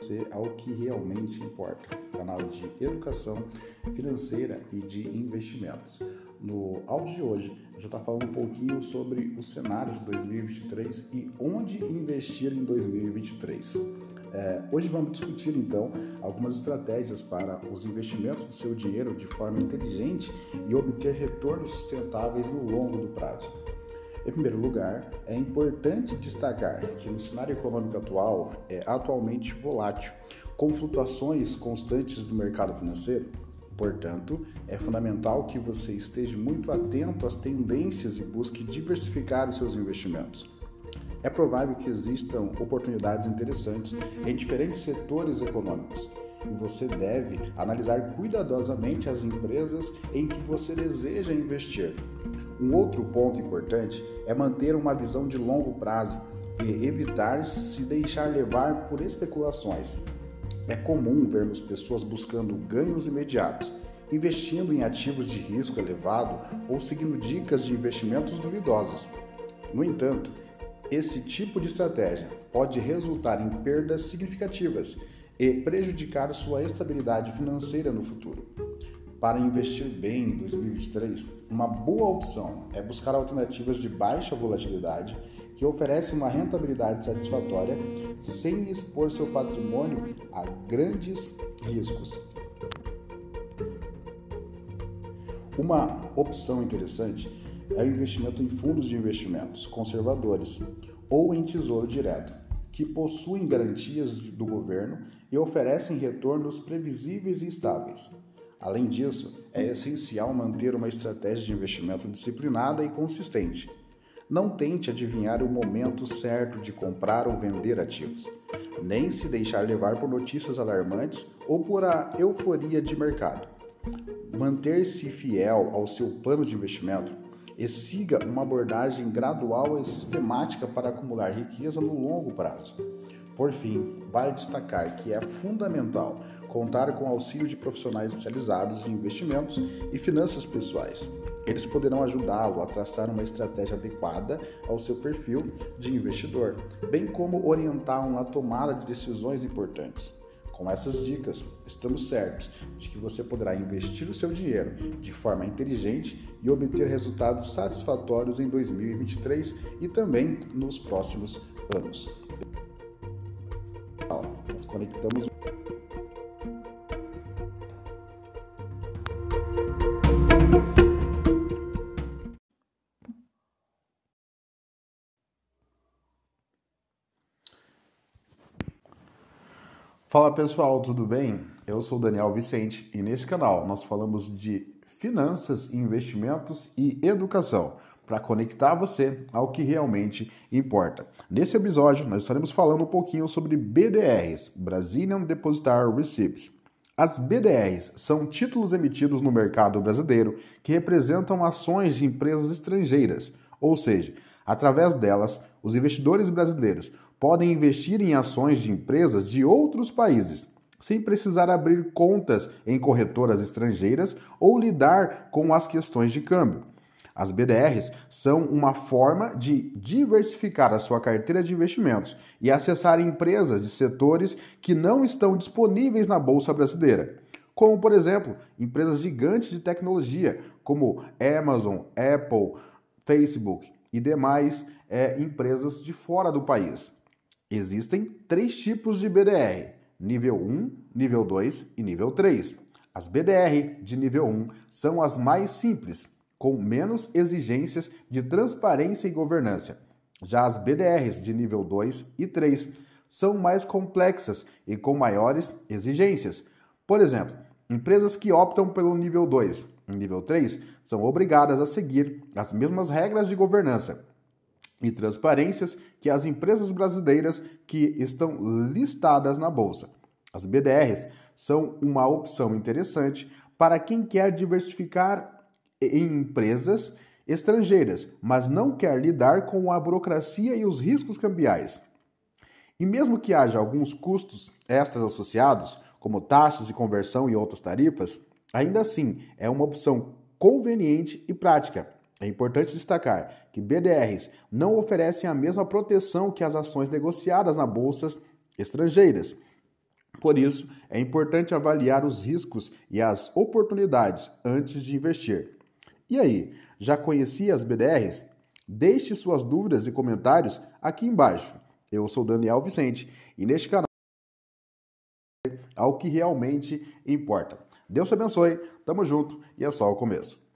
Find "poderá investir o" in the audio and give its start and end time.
153.22-154.12